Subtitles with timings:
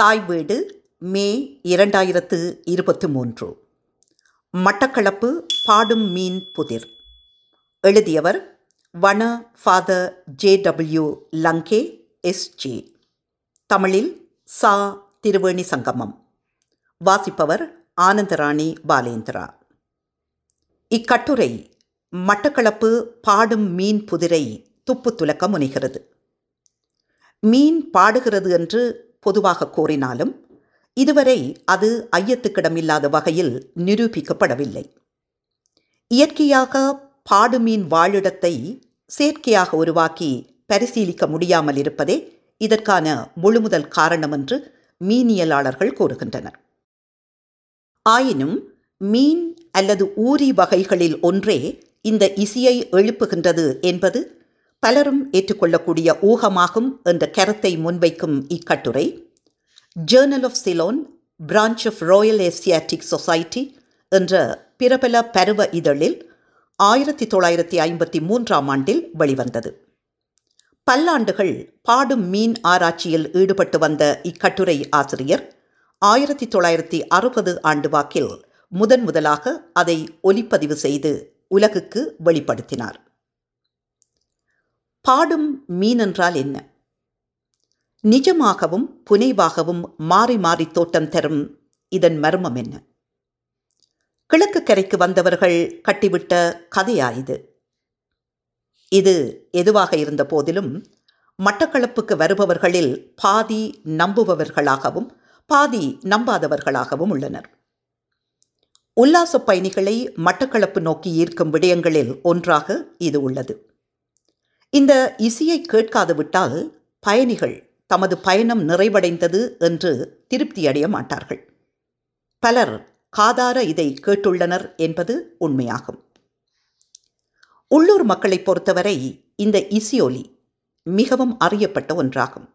[0.00, 3.68] தாய் வீடு மே இரண்டாயிரத்து இருபத்து மூன்று.
[4.54, 6.88] மட்டக்களப்பு பாடும் மீன் புதிர்.
[7.80, 8.58] எழுதியவர்
[8.90, 11.80] வன Father J W Lange
[12.22, 12.92] SJ
[13.66, 14.74] தமிழில் சா
[15.26, 16.28] திருவேணி சங்கமம்.
[16.98, 19.46] வாசிப்பவர் ஆனந்தராணி பாலேந்திரா.
[20.88, 21.78] இக்கட்டுரை
[22.12, 26.02] மட்டக்களப்பு பாடும் மீன் புதிரை துப்பு துலக்க முனைகிறது.
[27.38, 30.32] மீன் பாடுகிறது என்று பொதுவாக கூறினாலும்
[30.96, 31.38] இதுவரை
[31.72, 33.52] அது ஐயத்துக்கிடமில்லாத வகையில்
[33.86, 34.84] நிரூபிக்கப்படவில்லை.
[36.10, 36.74] இயற்கையாக
[37.30, 38.54] பாடுமீன் வாழிடத்தை
[39.10, 40.30] செயற்கையாக உருவாக்கி
[40.66, 42.16] பரிசீலிக்க முடியாமல் இருப்பதே
[42.60, 43.06] இதற்கான
[43.42, 44.56] முழுமுதல் காரணம் என்று
[45.00, 46.56] மீனியலாளர்கள் கூறுகின்றனர்.
[48.06, 48.56] ஆயினும்
[49.00, 49.44] மீன்
[49.78, 51.58] அல்லது ஊரி வகைகளில் ஒன்றே
[52.04, 54.20] இந்த இசையை எழுப்புகின்றது என்பது
[54.78, 59.06] பலரும் ஏற்றுக்கொள்ளக்கூடிய ஊகமாகும் என்ற கருத்தை முன்வைக்கும் இக்கட்டுரை.
[60.12, 60.98] Journal of Ceylon
[61.48, 66.34] branch of royal Asiatic society என்ற பிரபல பருவ இதழில்
[66.76, 69.70] ஆயிரத்தி தொள்ளாயிரத்தி ஐம்பத்தி மூன்றாம் ஆண்டில் வெளிவந்தது.
[70.90, 75.54] பல்லாண்டுகள் பாடும் மீன் ஆராய்ச்சியில் ஈடுபட்டு வந்த இக்கட்டுரை ஆசிரியர்
[75.98, 81.12] ஆயிரத்தி தொள்ளாயிரத்தி அறுபது ஆண்டு வாக்கில் முதன் முதலாக அதை ஒலிப்பதிவு செய்து
[81.48, 82.98] உலகுக்கு வெளிப்படுத்தினார்.
[85.06, 86.64] பாடும் மீன் என்றால் என்ன?
[88.04, 92.82] நிஜமாகவும் புனைவாகவும் மாறி மாறி தோட்டம் தரும் இதன் மர்மம் என்ன?
[94.26, 96.32] கிழக்கு கரைக்கு வந்தவர்கள் கட்டிவிட்ட
[96.76, 97.36] கதையா இது?
[98.88, 99.14] இது
[99.50, 100.84] எதுவாக இருந்த போதிலும்
[101.44, 105.08] மட்டக்களப்புக்கு வருபவர்களில் பாதி நம்புபவர்களாகவும்
[105.46, 107.48] பாதி நம்பாதவர்களாகவும் உள்ளனர்.
[108.92, 113.75] உல்லாச பயணிகளை மட்டக்களப்பு நோக்கி ஈர்க்கும் விடயங்களில் ஒன்றாக இது உள்ளது.
[114.70, 121.52] இந்த இசையை கேட்காது விட்டால் பயணிகள் தமது பயணம் நிறைவடைந்தது என்று திருப்தியடைய மாட்டார்கள்.
[122.38, 126.00] பலர் காதார இதை கேட்டுள்ளனர் என்பது உண்மையாகும்.
[127.68, 130.24] உள்ளூர் மக்களை பொறுத்தவரை இந்த இசியொலி
[130.82, 132.48] மிகவும் அறியப்பட்ட ஒன்றாகும்.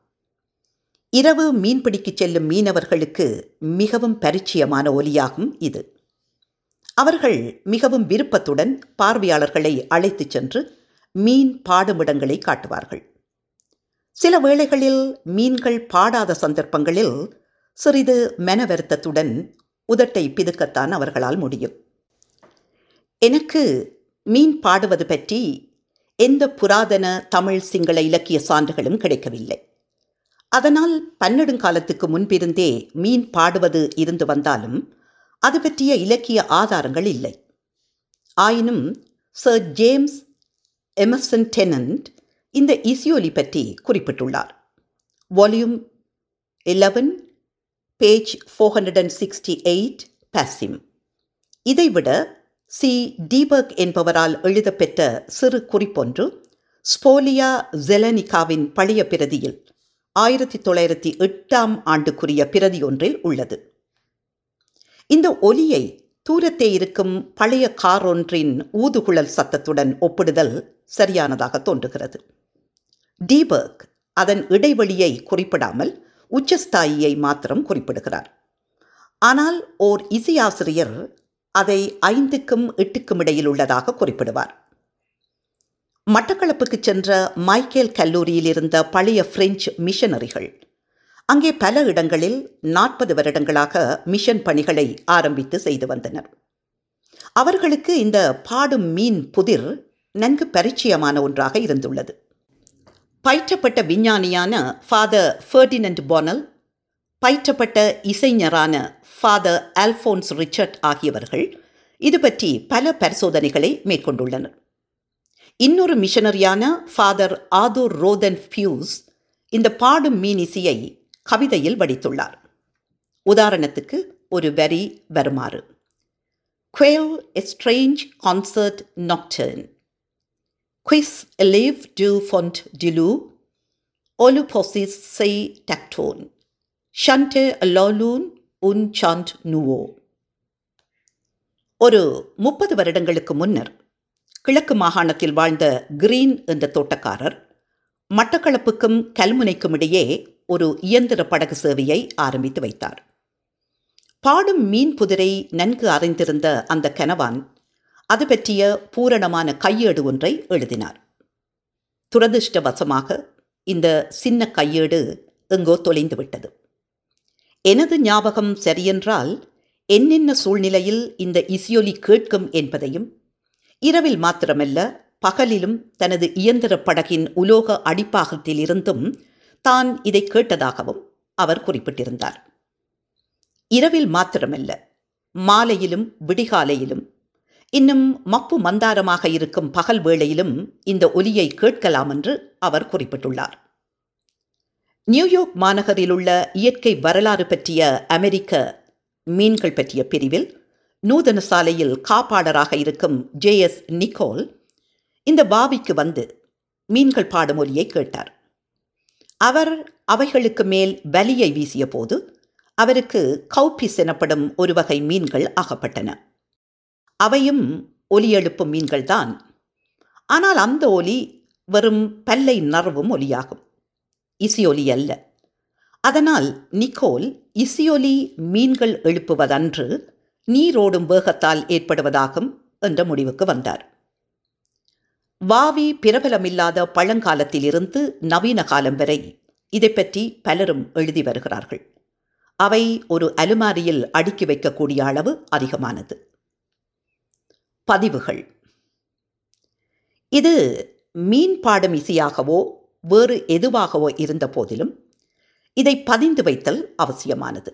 [1.09, 5.99] இரவு மீன்பிடிக்கு செல்லும் மீனவர்களுக்கு மிகவும் பரிச்சயமான ஒலியாகும் இது.
[6.93, 10.80] அவர்கள் மிகவும் விருப்பத்துடன் பார்வையாளர்களை அழைத்துச் சென்று
[11.11, 13.01] மீன் பாடுமிடங்களை காட்டுவார்கள்.
[14.09, 17.41] சில வேளைகளில் மீன்கள் பாடாத சந்தர்ப்பங்களில்
[17.73, 19.33] சிறிது மனவருத்தத்துடன்
[19.89, 21.73] உதட்டை பிதுக்கத்தான் அவர்களால் முடியும்.
[23.17, 23.63] எனக்கு
[24.23, 25.41] மீன் பாடுவது பற்றி
[26.15, 29.69] எந்த புராதன தமிழ் சிங்கள இலக்கிய சான்றுகளும் கிடைக்கவில்லை.
[30.47, 34.93] அதனால் பன்னெடுங்காலத்துக்கு முன்பிருந்தே மீன் பாடுவது இருந்து வந்தாலும்
[35.39, 37.33] அது பற்றிய இலக்கிய ஆதாரங்கள் இல்லை.
[38.33, 38.83] ஆயினும்
[39.29, 40.17] சர் ஜேம்ஸ்
[40.99, 42.05] எமர்சன் டெனன்ட்
[42.55, 44.49] இந்த இசியோலி பற்றி குறிப்பிட்டுள்ளார்.
[45.35, 45.75] Volume
[46.65, 47.11] eleven
[48.01, 50.03] page four hundred and sixty eight
[50.37, 50.77] Paschim
[51.63, 52.09] இதைவிட
[52.65, 53.15] சி.
[53.33, 56.25] டீபர்க் என்பவரால் எழுதப்பெற்ற சிறு குறிப்பொன்று
[56.85, 57.49] ஸ்போலியா
[57.87, 59.57] ஜெலனிகாவின் பழைய பிரதியில்
[60.11, 63.57] ஆயிரத்தி தொள்ளாயிரத்தி எட்டாம் ஆண்டுக்குரிய பிரதி ஒன்றில் உள்ளது.
[65.07, 65.83] இந்த ஒலியை
[66.29, 72.25] தூரத்தே இருக்கும் பழைய கார் ஒன்றின் ஊதுகுழல் சத்தத்துடன் ஒப்பிடுதல் சரியானதாக தோன்றுகிறது.
[73.33, 73.83] டீபர்க்
[74.13, 75.91] அதன் இடைவெளியை குறிப்பிடாமல்
[76.31, 78.29] உச்சஸ்தாயியை மாத்திரம் குறிப்பிடுகிறார்.
[79.17, 81.15] ஆனால் ஓர் இசையாசிரியர்
[81.51, 84.53] அதை ஐந்துக்கும் எட்டுக்கும் இடையில் உள்ளதாக குறிப்பிடுவார்.
[86.07, 90.70] மட்டக்களப்புக்கு சென்ற மைக்கேல் கல்லூரியில் இருந்த பழைய பிரெஞ்சு மிஷனரிகள்
[91.31, 92.37] அங்கே பல இடங்களில்
[92.75, 96.29] நாற்பது வருடங்களாக மிஷன் பணிகளை ஆரம்பித்து செய்து வந்தனர்.
[97.33, 98.19] அவர்களுக்கு இந்த
[98.49, 99.67] பாடும் மீன் புதிர்
[100.11, 102.13] நன்கு பரிச்சயமான ஒன்றாக இருந்துள்ளது.
[103.25, 104.53] பயிற்றப்பட்ட விஞ்ஞானியான
[104.87, 106.41] ஃபாதர் ஃபெர்டினண்ட் போனல்
[107.21, 107.77] பயிற்றப்பட்ட
[108.13, 108.75] இசைஞரான
[109.17, 111.45] ஃபாதர் ஆல்ஃபோன்ஸ் ரிச்சர்ட் ஆகியவர்கள்
[112.01, 114.55] இது பற்றி பல பரிசோதனைகளை மேற்கொண்டுள்ளனர்.
[115.59, 116.63] இன்னொரு மிஷனரியான
[116.93, 118.93] ஃபாதர் ஆதூர் ரோதன் ஃபியூஸ்
[119.49, 120.77] இந்த பாடும் மீன் இசையை
[121.31, 122.37] கவிதையில் வடித்துள்ளார்.
[123.25, 123.97] உதாரணத்துக்கு
[124.29, 125.61] ஒரு வரி வருமாறு.
[126.73, 129.63] குவேல் எ ஸ்ட்ரேஞ்ச் கான்சர்ட் நாக்டர்ன்
[130.87, 133.07] குவிஸ் எலேவ் டு ஃபொண்ட் டிலு
[134.19, 136.21] ஒலுபோசிஸ் செய் டக்டோன்
[136.97, 138.25] ஷண்டே அலோலூன்
[138.59, 139.81] உன் சாண்ட் நுவோ
[141.77, 142.01] ஒரு
[142.37, 143.71] முப்பது வருடங்களுக்கு முன்னர்
[144.41, 145.65] கிழக்கு மாகாணத்தில் வாழ்ந்த
[145.97, 147.37] கிரீன் என்ற தோட்டக்காரர்
[148.11, 150.03] மட்டக்களப்புக்கும் கல்முனைக்கும் இடையே
[150.53, 152.99] ஒரு இயந்திர படகு சேவையை ஆரம்பித்து வைத்தார்.
[154.23, 157.39] பாடும் மீன் புதிரை நன்கு அறிந்திருந்த அந்த கனவான்
[158.09, 158.61] அது பற்றிய
[158.93, 160.97] பூரணமான கையேடு ஒன்றை எழுதினார்.
[162.13, 163.17] துரதிருஷ்டவசமாக
[163.67, 163.87] இந்த
[164.21, 164.99] சின்ன கையேடு
[165.51, 166.49] எங்கோ தொலைந்துவிட்டது
[167.65, 169.31] எனது ஞாபகம் சரியென்றால்
[169.89, 173.07] என்னென்ன சூழ்நிலையில் இந்த இசியொலி கேட்கும் என்பதையும்
[173.81, 174.79] இரவில் மாத்திரமல்ல
[175.27, 179.03] பகலிலும் தனது இயந்திர படகின் உலோக அடிப்பாகத்திலிருந்தும்
[179.61, 181.01] தான் இதை கேட்டதாகவும்
[181.37, 182.37] அவர் குறிப்பிட்டிருந்தார்.
[183.67, 184.71] இரவில் மாத்திரமல்ல
[185.35, 187.03] மாலையிலும் விடிகாலையிலும்
[187.73, 190.53] இன்னும் மப்பு மந்தாரமாக இருக்கும் பகல் வேளையிலும்
[190.83, 193.55] இந்த ஒலியை கேட்கலாம் என்று அவர் குறிப்பிட்டுள்ளார்.
[195.07, 198.59] நியூயார்க் மாநகரில் உள்ள இயற்கை வரலாறு பற்றிய அமெரிக்க
[199.27, 200.47] மீன்கள் பற்றிய பிரிவில்
[201.03, 204.43] நூதன சாலையில் காப்பாளராக இருக்கும் ஜே எஸ் நிக்கோல்
[205.27, 206.23] இந்த பாவிக்கு வந்து
[206.89, 208.31] மீன்கள் பாடும் ஒலியை கேட்டார்.
[209.41, 212.39] அவர் அவைகளுக்கு மேல் வலியை வீசிய போது
[212.73, 216.13] அவருக்கு கௌபிஸ் எனப்படும் ஒரு வகை மீன்கள் ஆகப்பட்டன.
[217.15, 219.39] அவையும் ஒலி எழுப்பும் மீன்கள்தான்.
[220.25, 223.63] ஆனால் அந்த ஒலி வெறும் பல்லை நறவும் ஒலியாகும்.
[224.43, 225.33] இசியொலி அல்ல.
[225.99, 229.99] அதனால் நிக்கோல் இசையொலி மீன்கள் எழுப்புவதன்று
[230.51, 232.49] நீரோடும் வேகத்தால் ஏற்படுவதாகும்
[232.79, 233.90] என்ற முடிவுக்கு வந்தார்.
[235.41, 241.81] வாவி பிரபலமில்லாத பழங்காலத்திலிருந்து நவீன காலம் வரை இதை பற்றி பலரும் எழுதி வருகிறார்கள்.
[242.55, 246.15] அவை ஒரு அலுமாரியில் அடுக்கி வைக்கக்கூடிய அளவு அதிகமானது.
[247.83, 248.55] பதிவுகள்.
[250.29, 250.53] இது
[251.11, 252.59] மீன் பாடும் இசையாகவோ
[252.99, 255.11] வேறு எதுவாகவோ இருந்த போதிலும்
[255.73, 257.71] இதை பதிந்து வைத்தல் அவசியமானது.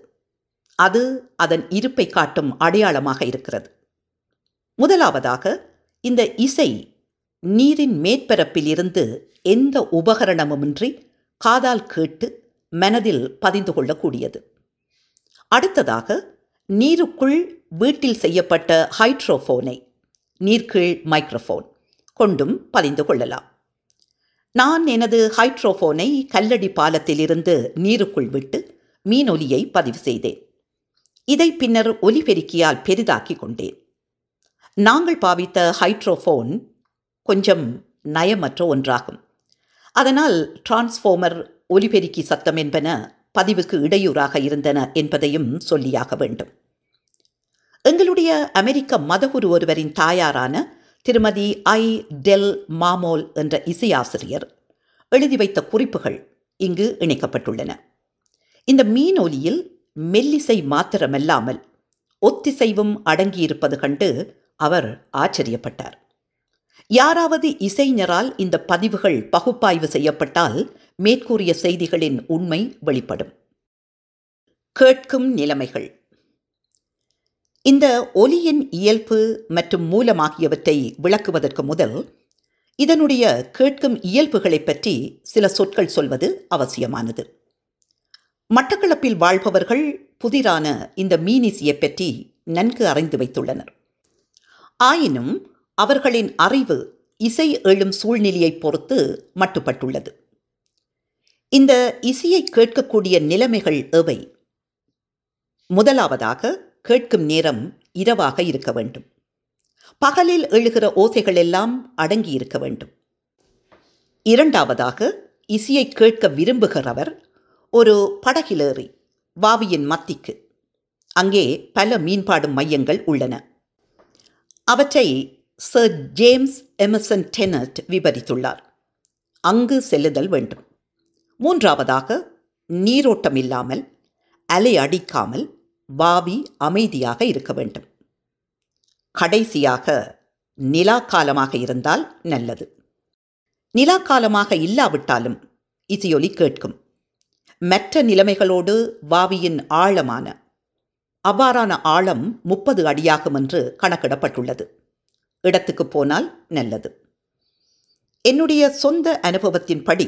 [0.75, 3.69] அது அதன் இருப்பை காட்டும் அடையாளமாக இருக்கிறது.
[4.75, 6.96] முதலாவதாக இந்த இசை
[7.39, 10.89] நீரின் மேற்பரப்பில் இருந்து எந்த உபகரணமுமின்றி
[11.37, 12.27] காதால் கேட்டு
[12.69, 14.39] மனதில் பதிந்து கொள்ளக்கூடியது.
[15.47, 16.37] அடுத்ததாக
[16.69, 19.87] நீருக்குள் வீட்டில் செய்யப்பட்ட ஹைட்ரோஃபோனை
[20.37, 21.65] நீர்கீழ் மைக்ரோஃபோன்
[22.13, 23.61] கொண்டும் பதிந்து கொள்ளலாம்.
[24.51, 28.79] நான் எனது ஹைட்ரோஃபோனை கல்லடி பாலத்திலிருந்து நீருக்குள் விட்டு
[29.09, 30.39] மீனொலியை பதிவு செய்தேன்.
[31.25, 33.77] இதை பின்னர் ஒலிபெருக்கியால் பெரிதாக்கி கொண்டேன்.
[34.73, 36.51] நாங்கள் பாவித்த ஹைட்ரோஃபோன்
[37.27, 37.65] கொஞ்சம்
[38.03, 39.19] நயமற்ற ஒன்றாகும்.
[39.91, 40.37] அதனால்
[40.69, 41.37] டிரான்ஸ்ஃபார்மர்
[41.73, 42.87] ஒலிபெருக்கி சத்தம் என்பன
[43.39, 46.51] பதிவுக்கு இடையூறாக இருந்தன என்பதையும் சொல்லியாக வேண்டும்.
[47.81, 50.55] எங்களுடைய அமெரிக்க மதகுரு ஒருவரின் தாயாரான
[51.01, 52.05] திருமதி ஐ.
[52.21, 52.49] டெல்.
[52.67, 54.47] மாமோல் என்ற இசையாசிரியர்
[55.09, 56.17] எழுதி வைத்த குறிப்புகள்
[56.57, 57.71] இங்கு இணைக்கப்பட்டுள்ளன.
[58.63, 59.59] இந்த மீனொலியில்
[60.11, 61.59] மெல்லிசை மாத்திரமல்லாமல்
[62.21, 64.09] ஒத்திசைவும் அடங்கியிருப்பது கண்டு
[64.55, 65.97] அவர் ஆச்சரியப்பட்டார்.
[66.85, 73.33] யாராவது இசைஞரால் இந்த பதிவுகள் பகுப்பாய்வு செய்யப்பட்டால் மேற்கூறிய செய்திகளின் உண்மை வெளிப்படும்.
[74.71, 76.01] கேட்கும் நிலைமைகள்.
[77.61, 82.15] இந்த ஒலியின் இயல்பு மற்றும் மூலமாகியவற்றை விளக்குவதற்கு முதல்
[82.75, 87.49] இதனுடைய கேட்கும் இயல்புகளை பற்றி சில சொற்கள் சொல்வது அவசியமானது.
[88.55, 93.67] மட்டக்களப்பில் வாழ்பவர்கள் புதிரான இந்த மீனிசியை பற்றி நன்கு அறிந்து வைத்துள்ளனர்.
[94.77, 100.07] ஆயினும் அவர்களின் அறிவு இசை எழும் சூழ்நிலையை பொறுத்து மட்டுப்பட்டுள்ளது.
[101.49, 104.35] இந்த இசையை கேட்கக்கூடிய நிலைமைகள் எவை?
[105.67, 109.05] முதலாவதாக கேட்கும் நேரம் இரவாக இருக்க வேண்டும்.
[109.97, 112.91] பகலில் எழுகிற ஓசைகள் எல்லாம் அடங்கி இருக்க வேண்டும்.
[114.23, 117.23] இரண்டாவதாக இசையை கேட்க விரும்புகிறவர்
[117.69, 118.93] ஒரு படகிலேறி
[119.33, 120.47] வாவியின் மத்திக்கு.
[121.13, 123.61] அங்கே பல மீன்பாடும் மையங்கள் உள்ளன.
[124.63, 128.59] அவற்றை சர் ஜேம்ஸ் எமர்சன் டெனட் விவரித்துள்ளார்
[129.39, 130.63] அங்கு செல்லுதல் வேண்டும்.
[131.35, 132.17] மூன்றாவதாக
[132.65, 133.81] நீரோட்டம் இல்லாமல்
[134.45, 135.45] அலை அடிக்காமல்
[135.85, 137.87] வாவி அமைதியாக இருக்க வேண்டும்.
[139.11, 139.97] கடைசியாக
[140.53, 142.77] நிலா காலமாக இருந்தால் நல்லது.
[143.71, 145.37] நிலா காலமாக இல்லாவிட்டாலும்
[145.85, 146.81] இசையொலி கேட்கும்.
[147.57, 150.25] மற்ற நிலைமைகளோடு வாவியின் ஆழமான
[151.25, 154.65] அவ்வாறான ஆழம் முப்பது அடியாகும் என்று கணக்கிடப்பட்டுள்ளது.
[155.49, 156.27] இடத்துக்கு போனால்
[156.57, 156.89] நல்லது.
[158.25, 160.07] என்னுடைய சொந்த அனுபவத்தின்படி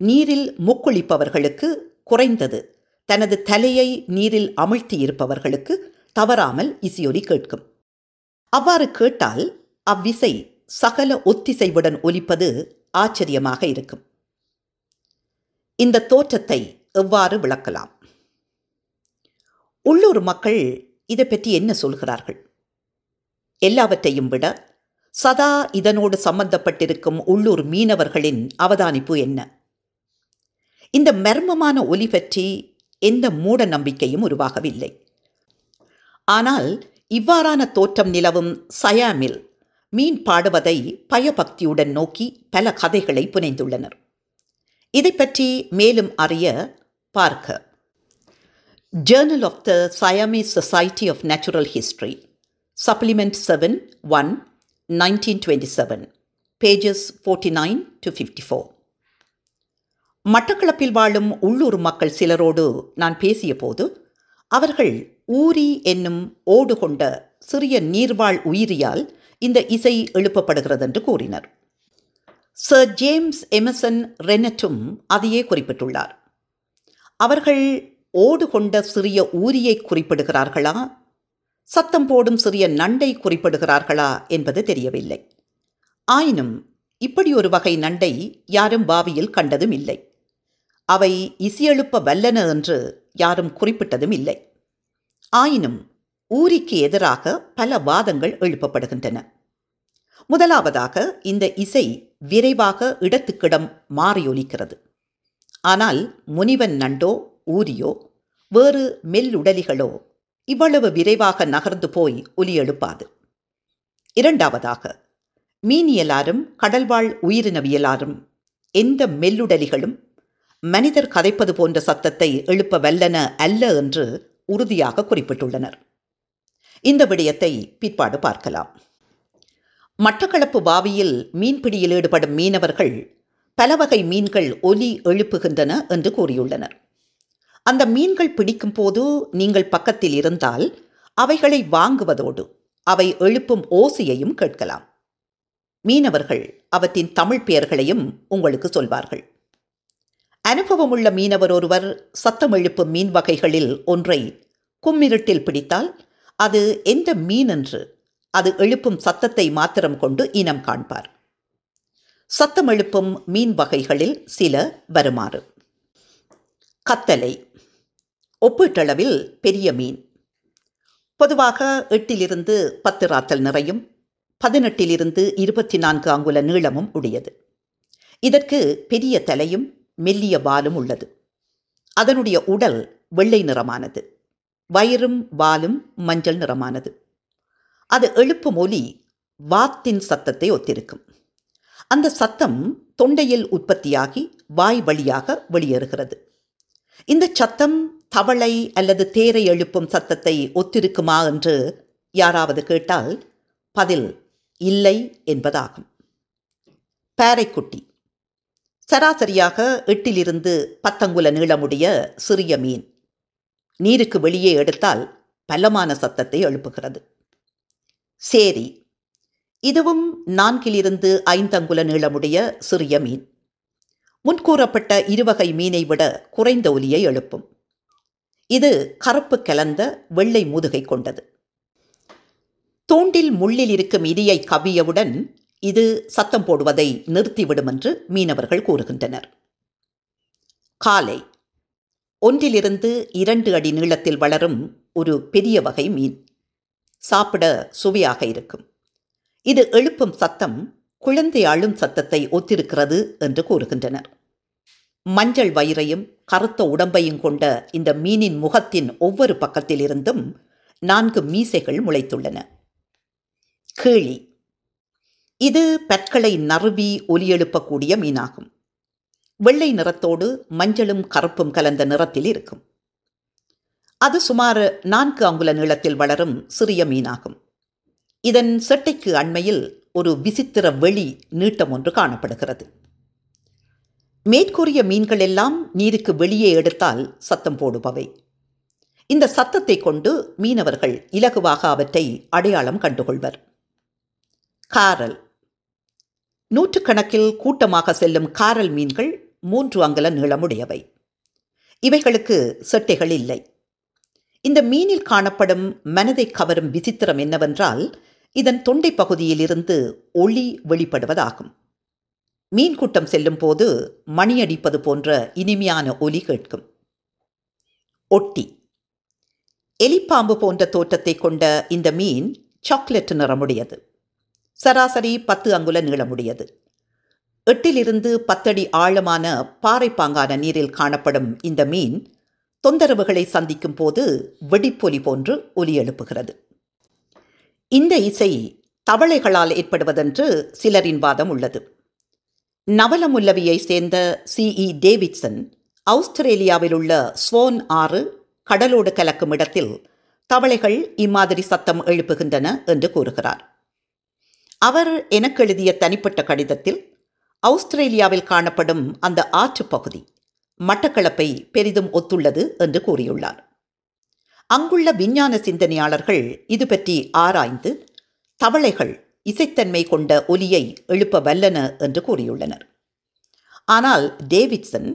[0.00, 1.68] நீரில் முக்குளிப்பவர்களுக்கு
[2.04, 2.60] குறைந்தது.
[3.08, 5.74] தனது தலையை நீரில் அமிழ்த்தி இருப்பவர்களுக்கு
[6.12, 7.64] தவறாமல் இசையொலி கேட்கும்.
[8.52, 9.44] அவ்வாறு கேட்டால்
[9.86, 10.32] அவ்விசை
[10.80, 12.48] சகல ஒத்திசைவுடன் ஒலிப்பது
[12.90, 14.02] ஆச்சரியமாக இருக்கும்.
[15.78, 16.60] இந்த தோற்றத்தை
[17.02, 17.92] எவ்வாறு விளக்கலாம்?
[19.86, 20.60] உள்ளூர் மக்கள்
[21.06, 22.38] இதை பற்றி என்ன சொல்கிறார்கள்?
[23.62, 24.46] எல்லாவற்றையும் விட
[25.14, 29.38] சதா இதனோடு சம்பந்தப்பட்டிருக்கும் உள்ளூர் மீனவர்களின் அவதானிப்பு என்ன?
[30.94, 32.46] இந்த மர்மமான ஒலி பற்றி
[33.02, 34.90] எந்த மூட நம்பிக்கையும் உருவாகவில்லை.
[36.28, 36.68] ஆனால்
[37.14, 38.52] இவ்வாறான தோற்றம் நிலவும்
[38.82, 39.38] சயாமில்
[39.92, 40.76] மீன் பாடுவதை
[41.08, 43.96] பயபக்தியுடன் நோக்கி பல கதைகளை புனைந்துள்ளனர்.
[44.94, 46.46] இதை பற்றி மேலும் அறிய
[47.14, 47.46] பார்க்க.
[49.10, 52.12] Journal of the Siam society of natural history
[52.86, 54.46] Supplement 7, 1,
[54.86, 56.12] 1927,
[56.60, 58.64] pages 49 to 54.
[60.28, 63.96] மட்டக்களப்பில் வாழும் உள்ளூர் மக்கள் சிலரோடு நான் பேசியபோது
[64.46, 67.02] அவர்கள் ஊரி என்னும் ஓடு கொண்ட
[67.38, 69.08] சிறிய நீர்வாழ் உயிரியால்
[69.38, 71.58] இந்த இசை எழுப்பப்படுகிறது என்று கூறினர்.
[72.52, 76.10] சர் ஜேம்ஸ் எமசன் ரெனட்டும் அதையே குறிப்பிட்டுள்ளார்.
[77.16, 81.00] அவர்கள் ஓடு கொண்ட சிறிய ஊரியை குறிப்பிடுகிறார்களா?
[81.64, 85.18] சத்தம் போடும் சிறிய நண்டை குறிப்பிடுகிறார்களா என்பது தெரியவில்லை.
[86.08, 86.54] ஆயினும்
[86.98, 88.12] இப்படி ஒரு வகை நண்டை
[88.46, 89.96] யாரும் பாவியில் கண்டதும் இல்லை.
[90.88, 92.76] அவை இசையெழுப்ப வல்லன என்று
[93.12, 94.36] யாரும் குறிப்பிட்டதும் இல்லை.
[95.32, 95.78] ஆயினும்
[96.30, 99.18] ஊரிக்கு எதிராக பல வாதங்கள் எழுப்பப்படுகின்றன.
[100.26, 103.66] முதலாவதாக இந்த இசை விரைவாக இடத்துக்கிடம்
[103.96, 104.76] மாறியொலிக்கிறது.
[105.60, 106.00] ஆனால்
[106.36, 107.12] முனிவன் நண்டோ
[107.50, 107.90] ஊரியோ
[108.52, 109.90] வேறு மெல்லுடலிகளோ
[110.44, 113.04] இவ்வளவு விரைவாக நகர்ந்து போய் ஒலி எழுப்பாது.
[114.12, 115.00] இரண்டாவதாக
[115.68, 118.16] மீனியலாரும் கடல்வாழ் உயிரினவியலாரும்
[118.70, 119.94] எந்த மெல்லுடலிகளும்
[120.60, 125.76] மனிதர் கதைப்பது போன்ற சத்தத்தை எழுப்ப வல்லன அல்ல என்று உறுதியாக குறிப்பிட்டுள்ளனர்.
[126.80, 128.80] இந்த விடயத்தை பிற்பாடு பார்க்கலாம்.
[129.98, 132.94] மட்டக்களப்பு பாவியில் மீன்பிடியில் ஈடுபடும் மீனவர்கள்
[133.54, 136.81] பல வகை மீன்கள் ஒலி எழுப்புகின்றன என்று கூறியுள்ளனர்.
[137.62, 142.44] அந்த மீன்கள் பிடிக்கும் போது நீங்கள் பக்கத்தில் இருந்தால் அவைகளை வாங்குவதோடு
[142.82, 144.84] அவை எழுப்பும் ஓசையையும் கேட்கலாம்.
[145.80, 149.22] மீனவர்கள் அவற்றின் தமிழ் பெயர்களையும் உங்களுக்கு சொல்வார்கள்.
[150.40, 154.48] அனுபவமுள்ள மீனவர் ஒருவர் சத்தம் எழுப்பும் மீன் வகைகளில் ஒன்றை
[154.86, 158.00] கும்மிருட்டில் பிடித்தால் அது எந்த மீன் என்று
[158.30, 161.08] அது எழுப்பும் சத்தத்தை மாத்திரம் கொண்டு இனம் காண்பார்.
[162.26, 165.54] சத்தம் எழுப்பும் மீன் வகைகளில் சில வருமாறு.
[166.90, 167.51] கத்தலை.
[168.42, 170.10] ஒப்பீட்டளவில் பெரிய மீன்.
[171.16, 173.90] பொதுவாக எட்டிலிருந்து பத்து ராத்தல் நிறையும்
[174.44, 177.46] பதினெட்டிலிருந்து இருபத்தி நான்கு அங்குல நீளமும் உடையது.
[178.20, 181.24] இதற்கு பெரிய தலையும் மெல்லிய வாலும் உள்ளது.
[181.92, 184.02] அதனுடைய உடல் வெள்ளை நிறமானது.
[184.66, 186.92] வயிறும் வாலும் மஞ்சள் நிறமானது.
[187.86, 189.04] அது எழுப்பும் ஒலி
[189.36, 191.04] வாத்தின் சத்தத்தை ஒத்திருக்கும்.
[191.88, 196.12] அந்த சத்தம் தொண்டையில் உற்பத்தியாகி வாய் வழியாக வெளியேறுகிறது.
[197.04, 201.54] இந்த சத்தம் தவளை அல்லது தேரை எழுப்பும் சத்தத்தை ஒத்திருக்குமா என்று
[202.10, 203.32] யாராவது கேட்டால்
[203.72, 205.86] பதில் இல்லை என்பதாகும்.
[207.22, 207.90] பாறைக்குட்டி
[208.84, 212.94] சராசரியாக எட்டிலிருந்து பத்தங்குல நீளமுடைய சிறிய மீன்.
[213.76, 217.00] நீருக்கு வெளியே எடுத்தால் பலமான சத்தத்தை எழுப்புகிறது.
[218.16, 218.86] சேரி.
[219.60, 223.34] இதுவும் நான்கிலிருந்து ஐந்தங்குல நீளமுடைய சிறிய மீன்.
[224.20, 227.51] முன்கூறப்பட்ட இருவகை மீனை விட குறைந்த ஒலியை எழுப்பும்.
[228.46, 231.40] இது கருப்பு கலந்த வெள்ளை முதுகை கொண்டது.
[232.84, 239.24] தூண்டில் முள்ளில் இருக்கும் இதியை கவியவுடன் இது சத்தம் போடுவதை நிறுத்திவிடும் என்று மீனவர்கள் கூறுகின்றனர்.
[240.76, 241.24] காலை.
[242.18, 246.26] ஒன்றிலிருந்து இரண்டு அடி நீளத்தில் வளரும் ஒரு பெரிய வகை மீன்.
[246.98, 248.70] சாப்பிட சுவையாக இருக்கும்.
[249.42, 254.21] இது எழுப்பும் சத்தம் குழந்தை அழும் சத்தத்தை ஒத்திருக்கிறது என்று கூறுகின்றனர்.
[255.04, 260.32] மஞ்சள் வயிறையும் கருத்த உடம்பையும் கொண்ட இந்த மீனின் முகத்தின் ஒவ்வொரு பக்கத்திலிருந்தும்
[260.78, 262.42] நான்கு மீசைகள் முளைத்துள்ளன.
[263.82, 264.28] கீழி.
[265.36, 268.50] இது பற்களை நறுவி ஒலி எழுப்பக்கூடிய மீனாகும்.
[269.36, 272.62] வெள்ளை நிறத்தோடு மஞ்சளும் கருப்பும் கலந்த நிறத்தில் இருக்கும்.
[273.98, 277.40] அது சுமார் நான்கு அங்குல நீளத்தில் வளரும் சிறிய மீனாகும்.
[278.20, 282.72] இதன் செட்டைக்கு அண்மையில் ஒரு விசித்திர வெளி நீட்டம் ஒன்று காணப்படுகிறது.
[284.24, 288.16] மேற்கூறிய மீன்கள் எல்லாம் நீருக்கு வெளியே எடுத்தால் சத்தம் போடுபவை.
[289.06, 293.32] இந்த சத்தத்தை கொண்டு மீனவர்கள் இலகுவாக அவற்றை அடையாளம் கண்டுகொள்வர்.
[294.66, 295.30] காரல்.
[296.54, 300.92] நூற்றுக்கணக்கில் கூட்டமாக செல்லும் காரல் மீன்கள் மூன்று அங்கல நீளமுடையவை.
[301.86, 303.56] இவைகளுக்கு செட்டைகள் இல்லை.
[304.40, 308.02] இந்த மீனில் காணப்படும் மனதை கவரும் விசித்திரம் என்னவென்றால்
[308.32, 311.52] இதன் தொண்டை பகுதியிலிருந்து ஒளி வெளிப்படுவதாகும்.
[312.52, 313.66] மீன் கூட்டம் செல்லும் போது
[314.16, 316.70] மணியடிப்பது போன்ற இனிமையான ஒலி கேட்கும்.
[318.08, 318.68] ஒட்டி.
[319.84, 323.78] எலிப்பாம்பு போன்ற தோற்றத்தை கொண்ட இந்த மீன் சாக்லேட் நிறமுடையது.
[324.52, 326.48] சராசரி பத்து அங்குல நீளமுடையது.
[327.50, 332.14] எட்டிலிருந்து பத்தடி ஆழமான பாறைப்பாங்கான நீரில் காணப்படும் இந்த மீன்
[332.68, 336.28] தொந்தரவுகளை சந்திக்கும் போது வெடிப்பொலி போன்று ஒலி எழுப்புகிறது.
[337.68, 341.81] இந்த இசை தவளைகளால் ஏற்படுவதென்று சிலரின் வாதம் உள்ளது.
[342.68, 344.54] நவலமுல்லவியை சேர்ந்த சி.
[344.56, 344.78] இ.
[344.78, 345.38] டேவிட்சன்
[345.86, 348.00] ஆஸ்திரேலியாவில் உள்ள ஸ்வோன் ஆறு
[348.42, 349.72] கடலோடு கலக்கும் இடத்தில்
[350.26, 353.42] தவளைகள் இம்மாதிரி சத்தம் எழுப்புகின்றன என்று கூறுகிறார்.
[354.58, 356.78] அவர் எனக்கு எழுதிய தனிப்பட்ட கடிதத்தில்
[357.42, 360.04] ஆஸ்திரேலியாவில் காணப்படும் அந்த ஆற்று பகுதி
[360.60, 363.40] மட்டக்களப்பை பெரிதும் ஒத்துள்ளது என்று கூறியுள்ளார்.
[364.50, 367.70] அங்குள்ள விஞ்ஞான சிந்தனையாளர்கள் இது பற்றி ஆராய்ந்து
[368.40, 372.64] தவளைகள் இசைத்தன்மை கொண்ட ஒலியை எழுப்ப வல்லன என்று கூறியுள்ளனர்.
[373.64, 374.88] ஆனால் டேவிட்சன்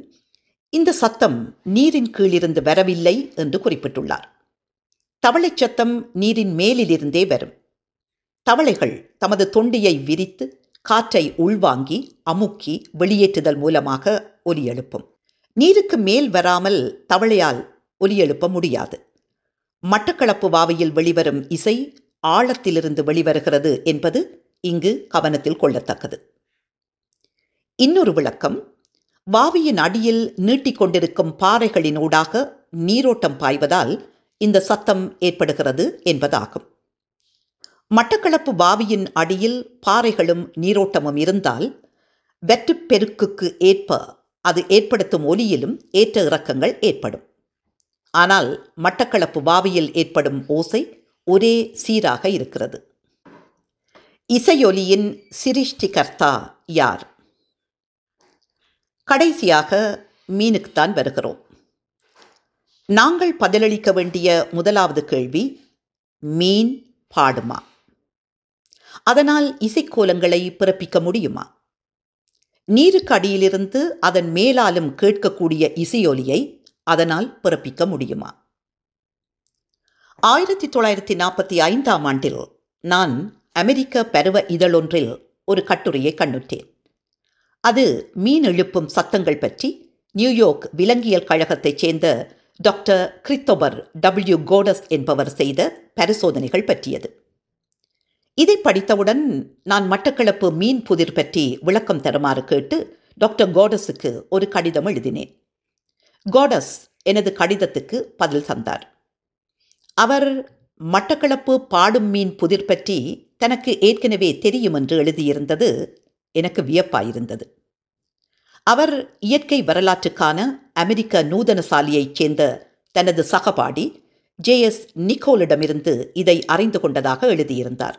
[0.70, 4.26] இந்த சத்தம் நீரின் கீழிருந்து வரவில்லை என்று குறிப்பிட்டுள்ளார்.
[5.20, 7.54] தவளை சத்தம் நீரின் மேலிலிருந்தே வரும்.
[8.48, 10.46] தவளைகள் தமது தொண்டியை விரித்து
[10.82, 15.06] காற்றை உள்வாங்கி அமுக்கி வெளியேற்றுதல் மூலமாக ஒலி எழுப்பும்.
[15.54, 17.62] நீருக்கு மேல் வராமல் தவளையால்
[17.98, 18.98] ஒலி எழுப்ப முடியாது.
[19.84, 21.76] மட்டக்களப்பு வாவையில் வெளிவரும் இசை
[22.36, 24.20] ஆழத்திலிருந்து வெளிவருகிறது என்பது
[24.60, 26.18] இங்கு கவனத்தில் கொள்ளத்தக்கது.
[27.76, 28.58] இன்னொரு விளக்கம்
[29.24, 33.94] வாவியின் அடியில் நீட்டிக்கொண்டிருக்கும் பாறைகளின் ஊடாக நீரோட்டம் பாய்வதால்
[34.38, 36.66] இந்த சத்தம் ஏற்படுகிறது என்பதாகும்.
[37.96, 41.68] மட்டக்களப்பு வாவியின் அடியில் பாறைகளும் நீரோட்டமும் இருந்தால்
[42.44, 44.00] வெற்றுப்பெருக்குக்கு ஏற்ப
[44.42, 47.24] அது ஏற்படுத்தும் ஒலியிலும் ஏற்ற இறக்கங்கள் ஏற்படும்.
[48.14, 50.97] ஆனால் மட்டக்களப்பு வாவியில் ஏற்படும் ஓசை
[51.28, 52.96] ஒரே சீராக இருக்கிறது.
[54.34, 57.16] இசையொலியின் சிருஷ்டிகர்த்தா யார்?
[59.04, 61.46] கடைசியாக மீனுக்குத்தான் வருகிறோம்.
[62.86, 65.70] நாங்கள் பதிலளிக்க வேண்டிய முதலாவது கேள்வி
[66.20, 67.58] மீன் பாடுமா?
[69.04, 71.62] அதனால் இசைக்கோலங்களை பிறப்பிக்க முடியுமா?
[72.66, 78.47] நீருக்கு அடியிலிருந்து அதன் மேலாலும் கேட்கக்கூடிய இசையொலியை அதனால் பிறப்பிக்க முடியுமா?
[80.20, 82.48] ஆயிரத்தி தொள்ளாயிரத்தி நாற்பத்தி ஐந்தாம் ஆண்டில்
[82.80, 86.74] நான் அமெரிக்க பருவ இதழொன்றில் ஒரு கட்டுரையை கண்டுட்டேன்.
[87.60, 95.90] அது மீன் எழுப்பும் சத்தங்கள் பற்றி நியூயார்க் விலங்கியல் கழகத்தைச் சேர்ந்த டாக்டர் கிறித்தோபர் டபிள்யூ கோடஸ் என்பவர் செய்த
[95.96, 97.24] பரிசோதனைகள் பற்றியது.
[98.34, 105.44] இதை படித்தவுடன் நான் மட்டக்களப்பு மீன் புதிர் பற்றி விளக்கம் தருமாறு கேட்டு டாக்டர் கோடஸுக்கு ஒரு கடிதம் எழுதினேன்.
[106.26, 108.97] கோடஸ் எனது கடிதத்துக்கு பதில் தந்தார்.
[109.98, 112.98] அவர் மட்டக்களப்பு பாடும் மீன் புதிர் பற்றி
[113.38, 115.70] தனக்கு ஏற்கனவே தெரியும் என்று எழுதியிருந்தது
[116.32, 117.42] எனக்கு வியப்பாயிருந்தது.
[118.64, 123.86] அவர் இயற்கை வரலாற்றுக்கான அமெரிக்க நூதனசாலியைச் சேர்ந்த தனது சகபாடி
[124.36, 127.98] ஜே எஸ் நிக்கோலிடமிருந்து இதை அறிந்து கொண்டதாக எழுதியிருந்தார்.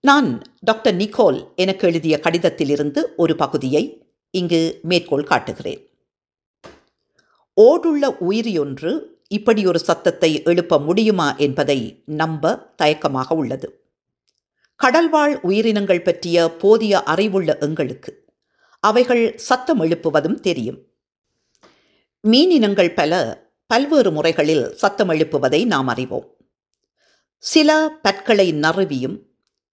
[0.00, 3.84] நான் டாக்டர் நிக்கோல் எனக்கு எழுதிய கடிதத்திலிருந்து ஒரு பகுதியை
[4.30, 5.80] இங்கு மேற்கோள் காட்டுகிறேன்.
[7.56, 13.68] ஓடுள்ள உயிரியொன்று இப்படி ஒரு சத்தத்தை எழுப்ப முடியுமா என்பதை நம்ப தயக்கமாக உள்ளது.
[14.80, 18.26] கடல்வாழ் உயிரினங்கள் பற்றிய போதிய அறிவுள்ள எங்களுக்கு
[18.80, 20.78] அவைகள் சத்தம் எழுப்புவதும் தெரியும்.
[22.24, 23.12] மீனினங்கள் பல
[23.66, 26.36] பல்வேறு முறைகளில் சத்தம் எழுப்புவதை நாம் அறிவோம்.
[27.38, 27.70] சில
[28.02, 29.18] பற்களை நறுவியும்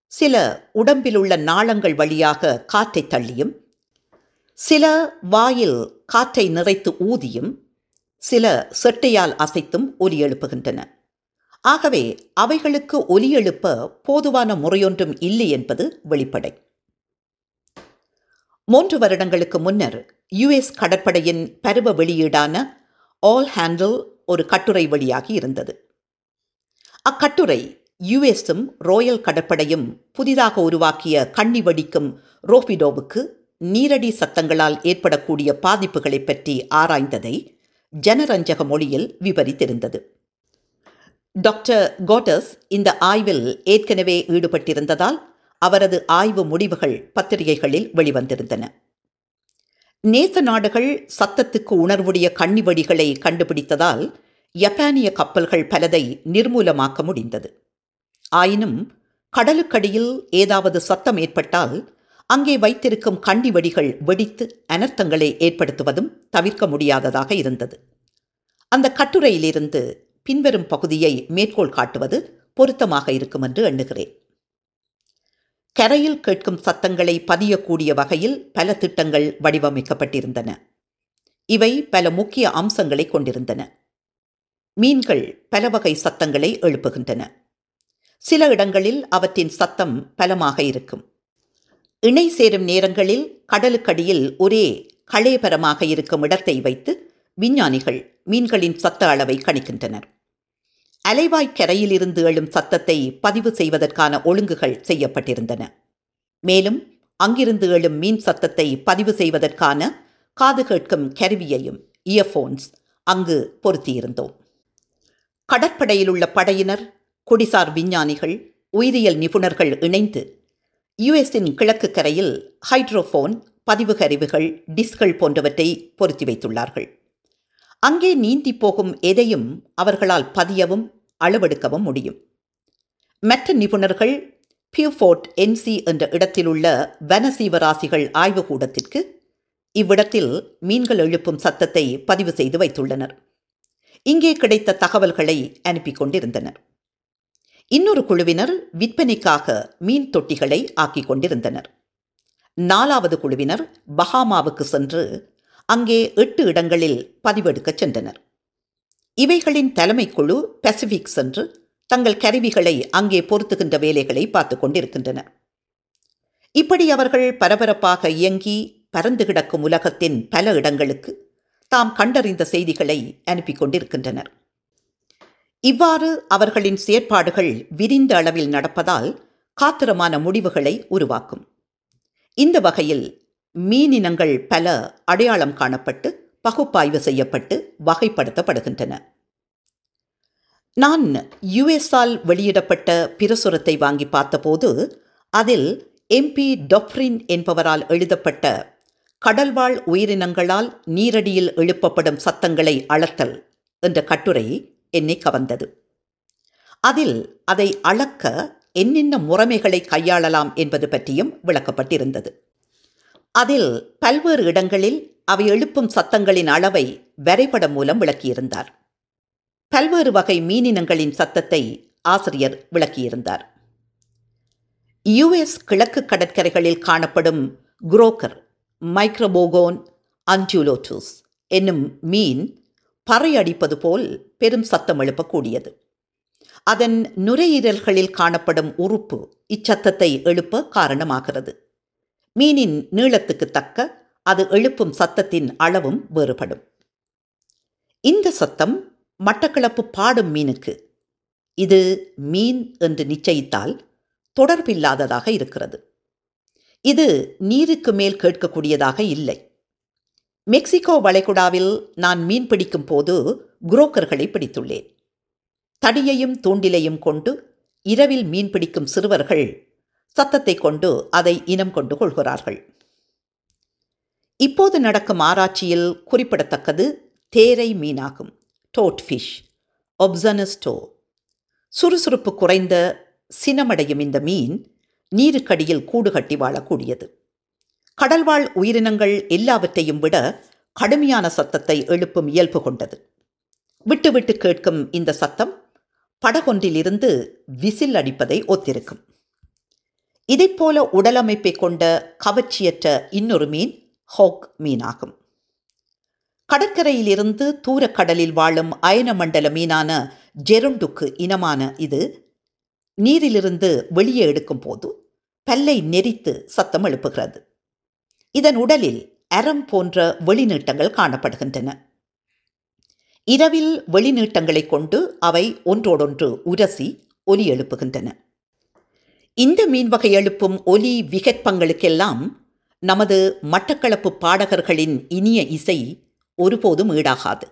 [0.05, 0.35] சில
[0.71, 3.53] உடம்பிலுள்ள நாளங்கள் வழியாக காற்றை தள்ளியும்
[4.53, 4.85] சில
[5.29, 7.49] வாயில் காற்றை நிறைத்து ஊதியும்
[8.17, 10.83] சில செட்டையால் அசைத்தும் ஒலி எழுப்புகின்றன.
[11.61, 16.55] ஆகவே அவைகளுக்கு ஒலி எழுப்ப போதுவான முறையொன்றும் இல்லை என்பது வெளிப்படை.
[18.65, 22.63] மூன்று வருடங்களுக்கு முன்னர் யுஎஸ் கடற்படையின் பருவ வெளியீடான
[23.19, 25.95] ஆல் ஹேண்டில் ஒரு கட்டுரை வெளியாகி இருந்தது.
[27.01, 33.27] அக்கட்டுரை யுஎஸும் ரோயல் கடற்படையும் புதிதாக உருவாக்கிய கண்ணி வடிக்கும் ரோபிடோவுக்கு
[33.63, 37.56] நீரடி சத்தங்களால் ஏற்படக்கூடிய பாதிப்புகளை பற்றி ஆராய்ந்ததை
[37.93, 39.99] ஜனரஞ்சக மொழியில் விவரித்திருந்தது
[41.31, 45.17] டாக்டர் கோட்டஸ் இந்த ஆய்வில் ஏற்கனவே ஈடுபட்டிருந்ததால்
[45.57, 48.63] அவரது ஆய்வு முடிவுகள் பத்திரிகைகளில் வெளிவந்திருந்தன.
[50.03, 54.15] நேச நாடுகள் சத்தத்துக்கு உணர்வுடைய கண்ணிவடிகளை கண்டுபிடித்ததால்
[54.55, 57.49] யப்பானிய கப்பல்கள் பலதை நிர்மூலமாக்க முடிந்தது.
[58.29, 58.91] ஆயினும்
[59.33, 61.96] கடலுக்கடியில் ஏதாவது சத்தம் ஏற்பட்டால்
[62.27, 67.87] அங்கே வைத்திருக்கும் கண்ணிவடிகள் வெடித்து அனர்த்தங்களை ஏற்படுத்துவதும் தவிர்க்க முடியாததாக இருந்தது.
[68.67, 74.25] அந்த கட்டுரையிலிருந்து பின்வரும் பகுதியை மேற்கோள் காட்டுவது பொருத்தமாக இருக்கும் என்று எண்ணுகிறேன்.
[75.71, 80.55] கரையில் கேட்கும் சத்தங்களை பதியக்கூடிய வகையில் பல திட்டங்கள் வடிவமைக்கப்பட்டிருந்தன.
[81.45, 83.85] இவை பல முக்கிய அம்சங்களை கொண்டிருந்தன.
[84.73, 87.31] மீன்கள் பல வகை சத்தங்களை எழுப்புகின்றன.
[88.17, 91.16] சில இடங்களில் அவற்றின் சத்தம் பலமாக இருக்கும்.
[92.03, 94.65] இணை சேரும் நேரங்களில் கடலுக்கடியில் ஒரே
[95.13, 96.91] களேபரமாக இருக்கும் இடத்தை வைத்து
[97.33, 100.05] விஞ்ஞானிகள் மீன்களின் சத்த அளவை கணிக்கின்றனர்.
[101.05, 105.63] அலைவாய் கரையிலிருந்து எழும் சத்தத்தை பதிவு செய்வதற்கான ஒழுங்குகள் செய்யப்பட்டிருந்தன.
[106.39, 106.79] மேலும்
[107.15, 109.81] அங்கிருந்து எழும் மீன் சத்தத்தை பதிவு செய்வதற்கான
[110.33, 111.79] காது கேட்கும் கருவியையும்
[112.09, 112.65] இயர்ஃபோன்ஸ்
[113.03, 114.33] அங்கு பொருத்தியிருந்தோம்.
[115.45, 116.83] கடற்படையில் உள்ள படையினர்
[117.27, 118.35] குடிசார் விஞ்ஞானிகள்
[118.69, 120.21] உயிரியல் நிபுணர்கள் இணைந்து
[120.99, 122.31] யுஎஸின் கிழக்கு கரையில்
[122.69, 123.33] ஹைட்ரோஃபோன்
[123.63, 126.87] பதிவு கருவிகள் டிஸ்கள் போன்றவற்றை பொருத்தி வைத்துள்ளார்கள்.
[127.79, 130.85] அங்கே நீந்தி போகும் எதையும் அவர்களால் பதியவும்
[131.25, 132.17] அளவெடுக்கவும் முடியும்.
[133.19, 134.15] மற்ற நிபுணர்கள்
[134.75, 139.01] பியூஃபோர்ட் என்சி என்ற இடத்திலுள்ள வனசீவராசிகள் ஆய்வுக்கூடத்திற்கு
[139.71, 143.13] இவ்விடத்தில் மீன்கள் எழுப்பும் சத்தத்தை பதிவு செய்து வைத்துள்ளனர்.
[144.01, 146.57] இங்கே கிடைத்த தகவல்களை அனுப்பி கொண்டிருந்தனர்.
[147.67, 151.67] இன்னொரு குழுவினர் விற்பனைக்காக மீன் தொட்டிகளை ஆக்கிக் கொண்டிருந்தனர்.
[152.53, 153.63] நாலாவது குழுவினர்
[153.97, 155.33] பஹாமாவுக்கு சென்று
[155.65, 158.17] அங்கே எட்டு இடங்களில் பதிவெடுக்கச் சென்றனர்.
[159.13, 161.43] இவைகளின் தலைமைக்குழு பசிபிக் சென்று
[161.85, 165.29] தங்கள் கருவிகளை அங்கே பொருத்துகின்ற வேலைகளை பார்த்து கொண்டிருக்கின்றனர்.
[166.51, 171.11] இப்படி அவர்கள் பரபரப்பாக இயங்கி பறந்து கிடக்கும் உலகத்தின் பல இடங்களுக்கு
[171.67, 174.46] தாம் கண்டறிந்த செய்திகளை அனுப்பி கொண்டிருக்கின்றனர்.
[175.63, 179.09] இவ்வாறு அவர்களின் செயற்பாடுகள் விரிந்த அளவில் நடப்பதால்
[179.57, 181.43] காத்திரமான முடிவுகளை உருவாக்கும்.
[182.37, 183.05] இந்த வகையில்
[183.55, 186.09] மீனினங்கள் பல அடையாளம் காணப்பட்டு
[186.41, 188.93] பகுப்பாய்வு செய்யப்பட்டு வகைப்படுத்தப்படுகின்றன.
[190.73, 191.05] நான்
[191.55, 194.69] யுஎஸ்ஆல் வெளியிடப்பட்ட பிரசுரத்தை வாங்கி பார்த்தபோது
[195.33, 195.69] அதில்
[196.13, 198.75] எம்பி டொப்ரின் என்பவரால் எழுதப்பட்ட
[199.25, 203.35] கடல்வாழ் உயிரினங்களால் நீரடியில் எழுப்பப்படும் சத்தங்களை அளத்தல்
[203.83, 204.47] என்ற கட்டுரை
[204.97, 205.65] என்னை கவர்ந்தது.
[206.79, 212.31] அதில் அதை அளக்க என்னென்ன முறைமைகளை கையாளலாம் என்பது பற்றியும் விளக்கப்பட்டிருந்தது.
[213.31, 218.69] அதில் பல்வேறு இடங்களில் அவை எழுப்பும் சத்தங்களின் அளவை வரைபடம் மூலம் விளக்கியிருந்தார்.
[219.67, 221.61] பல்வேறு வகை மீனினங்களின் சத்தத்தை
[222.01, 223.43] ஆசிரியர் விளக்கியிருந்தார்.
[225.09, 227.41] யுஎஸ் கிழக்கு கடற்கரைகளில் காணப்படும்
[227.89, 228.37] குரோக்கர்
[228.81, 229.77] மைக்ரோபோகோன்
[230.31, 231.11] அன்டியூலோட்டூஸ்
[231.47, 232.43] என்னும் மீன்
[233.03, 235.69] பறை அடிப்பது போல் பெரும் சத்தம் எழுப்பக்கூடியது.
[236.63, 241.51] அதன் நுரையீரல்களில் காணப்படும் உறுப்பு இச்சத்தத்தை எழுப்ப காரணமாகிறது.
[242.39, 246.63] மீனின் நீளத்துக்கு தக்க அது எழுப்பும் சத்தத்தின் அளவும் வேறுபடும்.
[247.99, 248.75] இந்த சத்தம்
[249.25, 250.73] மட்டக்களப்பு பாடும் மீனுக்கு
[251.53, 251.79] இது
[252.15, 253.79] மீன் என்று நிச்சயித்தால்
[254.37, 255.77] தொடர்பில்லாததாக இருக்கிறது.
[256.81, 259.37] இது நீருக்கு மேல் கேட்கக்கூடியதாக இல்லை.
[260.43, 263.15] மெக்சிகோ வளைகுடாவில் நான் மீன் பிடிக்கும் போது
[263.61, 264.87] புரோக்கர்களை பிடித்துள்ளேன்.
[265.83, 267.31] தடியையும் தூண்டிலையும் கொண்டு
[267.81, 269.45] இரவில் மீன் பிடிக்கும் சிறுவர்கள்
[270.17, 272.59] சத்தத்தை கொண்டு அதை இனம் கொண்டு கொள்கிறார்கள்.
[274.37, 276.85] இப்போது நடக்கும் ஆராய்ச்சியில் குறிப்பிடத்தக்கது
[277.29, 278.31] தேரை மீனாகும்
[278.73, 279.33] டோட் ஃபிஷ்
[279.99, 280.73] ஒப்சனஸ்டோ
[281.73, 282.75] சுறுசுறுப்பு குறைந்த
[283.31, 284.55] சினமடையும் இந்த மீன்
[285.15, 287.05] நீருக்கடியில் கூடு கட்டி வாழக்கூடியது.
[288.01, 290.15] கடல்வாழ் உயிரினங்கள் எல்லாவற்றையும் விட
[290.73, 292.97] கடுமையான சத்தத்தை எழுப்பும் இயல்பு கொண்டது.
[293.83, 295.71] விட்டு விட்டு கேட்கும் இந்த சத்தம்
[296.27, 299.05] படகொன்றிலிருந்து விசில் அடிப்பதை ஒத்திருக்கும்.
[300.33, 305.15] இதைப்போல உடலமைப்பை கொண்ட கவர்ச்சியற்ற இன்னொரு மீன் ஹோக் மீனாகும்.
[306.53, 310.11] கடற்கரையிலிருந்து தூரக்கடலில் வாழும் அயனமண்டல மீனான
[310.49, 312.31] ஜெருண்டுக்கு இனமான இது
[312.93, 315.11] நீரிலிருந்து வெளியே எடுக்கும் போது
[315.43, 317.37] பல்லை நெரித்து சத்தம் எழுப்புகிறது.
[318.31, 321.86] இதன் உடலில் அரம் போன்ற வெளிநீட்டங்கள் காணப்படுகின்றன.
[323.29, 328.11] இரவில் வெளிநீட்டங்களை கொண்டு அவை ஒன்றோடொன்று உரசி ஒலி எழுப்புகின்றன.
[329.33, 332.31] இந்த மீன்வகை எழுப்பும் ஒலி விகற்பங்களுக்கெல்லாம்
[332.79, 337.43] நமது மட்டக்களப்பு பாடகர்களின் இனிய இசை ஒருபோதும் ஈடாகாது.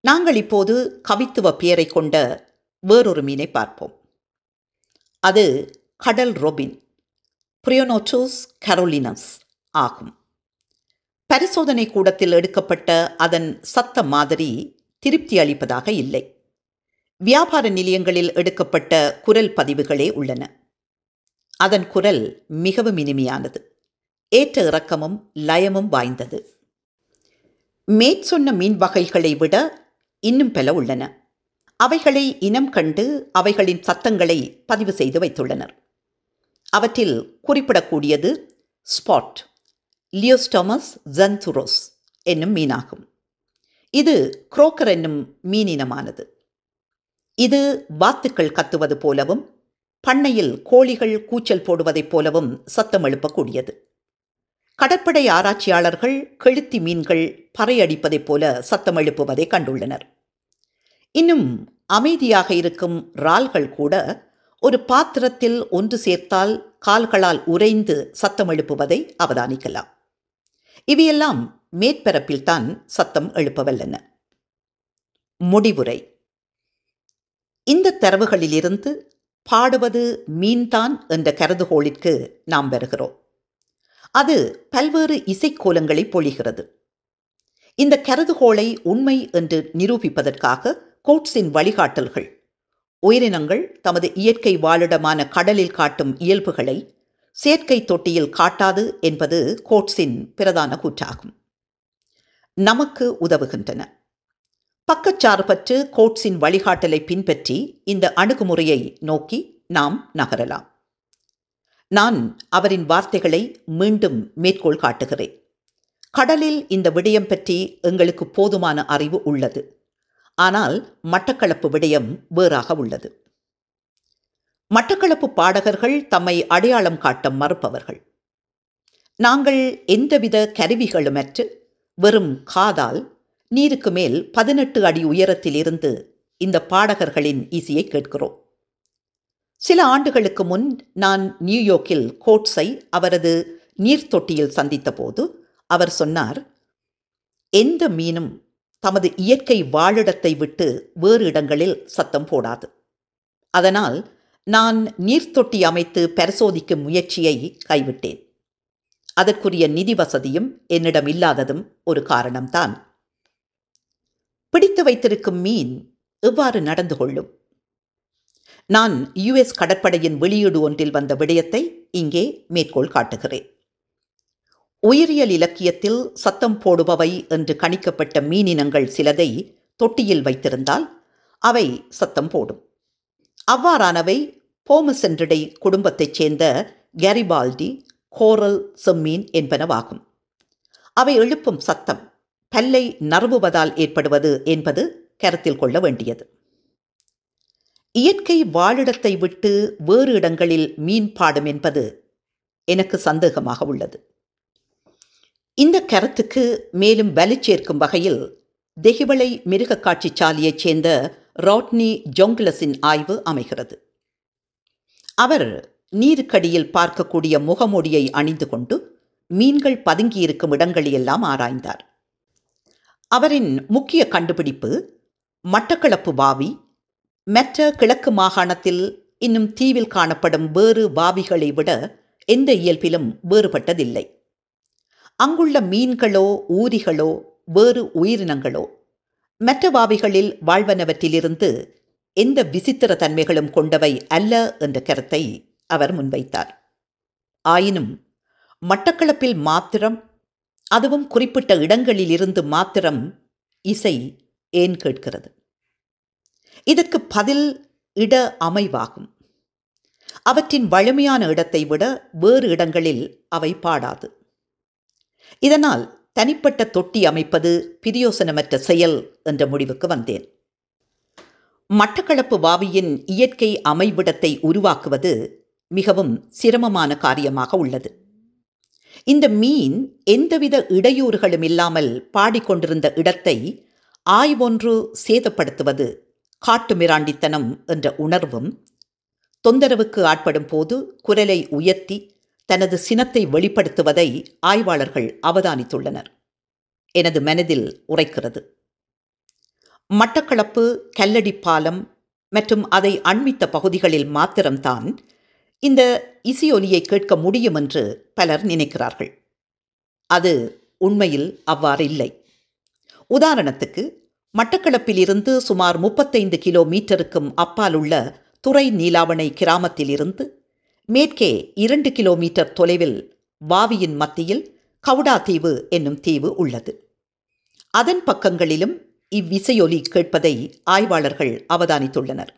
[0.00, 2.46] நாங்கள் இப்போது கவித்துவ பெயரை கொண்ட
[2.78, 4.00] வேறொரு மீனை பார்ப்போம்.
[5.20, 6.80] அது கடல் ரொபின்
[7.68, 9.26] பிரியோனோச்சோஸ் கரோலினஸ்
[9.70, 10.18] ஆகும்.
[11.26, 14.75] பரிசோதனை கூடத்தில் எடுக்கப்பட்ட அதன் சத்த மாதிரி
[15.06, 16.22] திருப்தி அளிப்பதாக இல்லை.
[17.16, 20.60] வியாபார நிலையங்களில் எடுக்கப்பட்ட குரல் பதிவுகளே உள்ளன.
[21.56, 23.60] அதன் குரல் மிகவும் இனிமையானது.
[24.28, 26.58] ஏற்ற இறக்கமும் லயமும் வாய்ந்தது.
[27.92, 29.54] மேற்சொன்ன மீன் வகைகளை விட
[30.20, 31.30] இன்னும் பல உள்ளன.
[31.76, 35.74] அவைகளை இனம் கண்டு அவைகளின் சத்தங்களை பதிவு செய்து வைத்துள்ளனர்.
[36.68, 39.40] அவற்றில் குறிப்பிடக்கூடியது ஸ்பாட்
[40.12, 41.80] லியோஸ்டோமஸ் ஜன்துரோஸ்
[42.22, 43.14] என்னும் மீனாகும்.
[44.00, 46.24] இது குரோக்கர் என்னும் மீனினமானது.
[47.34, 49.60] இது வாத்துக்கள் கத்துவது போலவும்
[50.00, 53.72] பண்ணையில் கோழிகள் கூச்சல் போடுவதைப் போலவும் சத்தம் எழுப்பக்கூடியது.
[54.74, 60.00] கடற்படை ஆராய்ச்சியாளர்கள் கெளுத்தி மீன்கள் பறையடிப்பதைப் போல சத்தம் எழுப்புவதை கண்டுள்ளனர்.
[61.10, 63.94] இன்னும் அமைதியாக இருக்கும் இறால்கள் கூட
[64.58, 69.88] ஒரு பாத்திரத்தில் ஒன்று சேர்த்தால் கால்களால் உறைந்து சத்தம் எழுப்புவதை அவதானிக்கலாம்.
[70.84, 73.98] இவையெல்லாம் மேற்பரப்பில்தான் சத்தம் எழுப்பவல்லன.
[75.38, 76.20] முடிவுரை.
[77.64, 78.94] இந்த தரவுகளிலிருந்து
[79.42, 83.20] பாடுவது மீன்தான் என்ற கருதுகோளிற்கு நாம் வருகிறோம்.
[84.10, 86.66] அது பல்வேறு இசைக்கோலங்களை பொழிகிறது.
[87.74, 90.72] இந்த கருதுகோளை உண்மை என்று நிரூபிப்பதற்காக
[91.04, 92.34] கோட்ஸின் வழிகாட்டல்கள்
[92.98, 96.94] உயிரினங்கள் தமது இயற்கை வாழிடமான கடலில் காட்டும் இயல்புகளை
[97.32, 101.45] செயற்கை தொட்டியில் காட்டாது என்பது கோட்ஸின் பிரதான கூற்றாகும்.
[102.56, 103.84] நமக்கு உதவுகின்றன.
[104.88, 110.66] பக்கச்சார்பற்று கோட்ஸின் வழிகாட்டலை பின்பற்றி இந்த அணுகுமுறையை நோக்கி நாம் நகரலாம்.
[111.88, 115.34] நான் அவரின் வார்த்தைகளை மீண்டும் மேற்கோள் காட்டுகிறேன்.
[116.10, 119.62] கடலில் இந்த விடயம் பற்றி எங்களுக்கு போதுமான அறிவு உள்ளது.
[120.34, 123.26] ஆனால் மட்டக்களப்பு விடயம் வேறாக உள்ளது.
[124.74, 128.00] மட்டக்களப்பு பாடகர்கள் தம்மை அடையாளம் காட்ட மறுப்பவர்கள்.
[129.16, 131.64] நாங்கள் எந்தவித கருவிகளுமற்று
[131.98, 138.44] வெறும் காதால் நீருக்கு மேல் பதினெட்டு அடி உயரத்தில் இருந்து இந்த பாடகர்களின் இசையை கேட்கிறோம்.
[139.56, 145.28] சில ஆண்டுகளுக்கு முன் நான் நியூயோர்க்கில் கோட்ஸை அவரது நீர்த்தொட்டியில் சந்தித்தபோது
[145.66, 146.46] அவர் சொன்னார்
[147.50, 148.40] எந்த மீனும்
[148.78, 152.64] தமது இயற்கை வாழிடத்தை விட்டு வேறு இடங்களில் சத்தம் போடாது.
[153.50, 154.10] அதனால்
[154.42, 158.25] நான் நீர்த்தொட்டி அமைத்து பரிசோதிக்கும் முயற்சியை கைவிட்டேன்.
[159.16, 162.72] அதற்குரிய நிதி வசதியும் என்னிடம் இல்லாததும் ஒரு காரணம்தான்.
[164.48, 167.28] பிடித்து வைத்திருக்கும் மீன் எவ்வாறு நடந்து கொள்ளும்?
[168.66, 173.46] நான் யுஎஸ் கடற்படையின் வெளியீடு ஒன்றில் வந்த விடயத்தை இங்கே மேற்கோள் காட்டுகிறேன்.
[174.82, 179.30] உயிரியல் இலக்கியத்தில் சத்தம் போடுபவை என்று கணிக்கப்பட்ட மீனினங்கள் சிலதை
[179.76, 180.86] தொட்டியில் வைத்திருந்தால்
[181.38, 182.60] அவை சத்தம் போடும்.
[183.52, 184.18] அவ்வாறானவை
[184.70, 186.44] போமசென்றிடை குடும்பத்தைச் சேர்ந்த
[186.98, 187.68] கேரிபால்டி
[188.18, 190.02] கோரல் செம்மீன் என்பனவாகும்.
[190.92, 192.02] அவை எழுப்பும் சத்தம்
[192.48, 194.82] பல்லை நறுவுவதால் ஏற்படுவது என்பது
[195.18, 196.24] கருத்தில் கொள்ள வேண்டியது.
[197.92, 201.84] இயற்கை வாழிடத்தை விட்டு வேறு இடங்களில் மீன் பாடும் என்பது
[202.64, 203.98] எனக்கு சந்தேகமாக உள்ளது.
[205.54, 208.20] இந்த கருத்துக்கு மேலும் வலு சேர்க்கும் வகையில்
[208.82, 210.88] தெஹிவளை மிருக காட்சி சாலையைச் சேர்ந்த
[211.42, 213.76] ராட்னி ஜோங்கிலஸின் ஆய்வு அமைகிறது.
[215.14, 215.48] அவர்
[215.92, 218.76] நீருக்கடியில் பார்க்கக்கூடிய முகமூடியை அணிந்து கொண்டு
[219.30, 221.82] மீன்கள் பதுங்கியிருக்கும் இடங்களையெல்லாம் ஆராய்ந்தார்.
[223.10, 224.70] அவரின் முக்கிய கண்டுபிடிப்பு
[225.44, 226.50] மட்டக்களப்பு வாவி
[227.22, 228.82] மற்ற கிழக்கு மாகாணத்தில்
[229.18, 231.70] இன்னும் தீவில் காணப்படும் வேறு வாவிகளை விட
[232.24, 234.04] எந்த இயல்பிலும் வேறுபட்டதில்லை.
[235.20, 236.26] அங்குள்ள மீன்களோ
[236.60, 237.10] ஊரிகளோ
[237.44, 238.64] வேறு உயிரினங்களோ
[239.40, 241.48] மற்ற வாவிகளில் வாழ்வனவற்றிலிருந்து
[242.16, 245.22] எந்த விசித்திர தன்மைகளும் கொண்டவை அல்ல என்ற கருத்தை
[245.66, 246.48] அவர் முன்வைத்தார்.
[247.40, 248.06] ஆயினும்
[248.68, 250.10] மட்டக்களப்பில் மாத்திரம்
[250.66, 253.28] அதுவும் குறிப்பிட்ட இடங்களிலிருந்து மாத்திரம்
[253.60, 255.34] இசை ஏன் கேட்கிறது?
[256.64, 259.08] இதற்கு பதில் இட அமைவாகும்.
[260.22, 264.28] அவற்றின் வலிமையான இடத்தை விட வேறு இடங்களில் அவை பாடாது.
[265.38, 270.34] இதனால் தனிப்பட்ட தொட்டி அமைப்பது பிரியோசனமற்ற செயல் என்ற முடிவுக்கு வந்தேன்.
[271.74, 275.35] மட்டக்களப்பு வாவியின் இயற்கை அமைவிடத்தை உருவாக்குவது
[275.70, 277.90] மிகவும் சிரமமான காரியமாக உள்ளது.
[279.04, 283.66] இந்த மீன் எந்தவித இடையூறுகளும் இல்லாமல் பாடிக்கொண்டிருந்த இடத்தை
[284.06, 285.86] ஆய்வொன்று சேதப்படுத்துவது
[286.42, 288.48] காட்டுமிராண்டித்தனம் என்ற உணர்வும்
[289.44, 291.96] தொந்தரவுக்கு ஆட்படும் போது குரலை உயர்த்தி
[292.44, 296.08] தனது சினத்தை வெளிப்படுத்துவதை ஆய்வாளர்கள் அவதானித்துள்ளனர்.
[296.94, 298.40] எனது மனதில் உரைக்கிறது.
[299.90, 300.64] மட்டக்களப்பு
[301.00, 301.80] கல்லடி பாலம்
[302.32, 304.86] மற்றும் அதை அண்மித்த பகுதிகளில் மாத்திரம்தான்
[305.58, 305.82] இந்த
[306.22, 309.10] இசையொலியை கேட்க முடியும் என்று பலர் நினைக்கிறார்கள்.
[310.06, 312.24] அது உண்மையில் அவ்வாறு இல்லை.
[313.10, 313.90] உதாரணத்துக்கு
[314.38, 320.44] மட்டக்களப்பிலிருந்து சுமார் முப்பத்தைந்து கிலோமீட்டருக்கும் அப்பால் உள்ள துறை நீலாவணை கிராமத்திலிருந்து
[320.84, 326.90] மேற்கே இரண்டு கிலோமீட்டர் தொலைவில் வாவியின் மத்தியில் கவுடா தீவு என்னும் தீவு உள்ளது.
[327.70, 328.74] அதன் பக்கங்களிலும்
[329.14, 332.32] இவ்விசையொலி கேட்பதை ஆய்வாளர்கள் அவதானித்துள்ளனர்.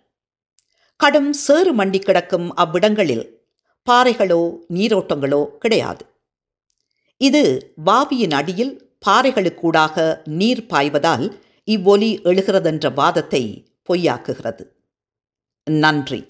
[1.01, 3.25] கடும் சேறு மண்டி கிடக்கும் அவ்விடங்களில்
[3.87, 4.41] பாறைகளோ
[4.75, 6.05] நீரோட்டங்களோ கிடையாது.
[7.21, 7.43] இது
[7.85, 8.73] வாவியின் அடியில்
[9.07, 11.27] பாறைகளுக்கூடாக நீர் பாய்வதால்
[11.65, 13.43] இவ்வொலி எழுகிறதென்ற வாதத்தை
[13.89, 14.65] பொய்யாக்குகிறது.
[15.67, 16.21] நன்றி.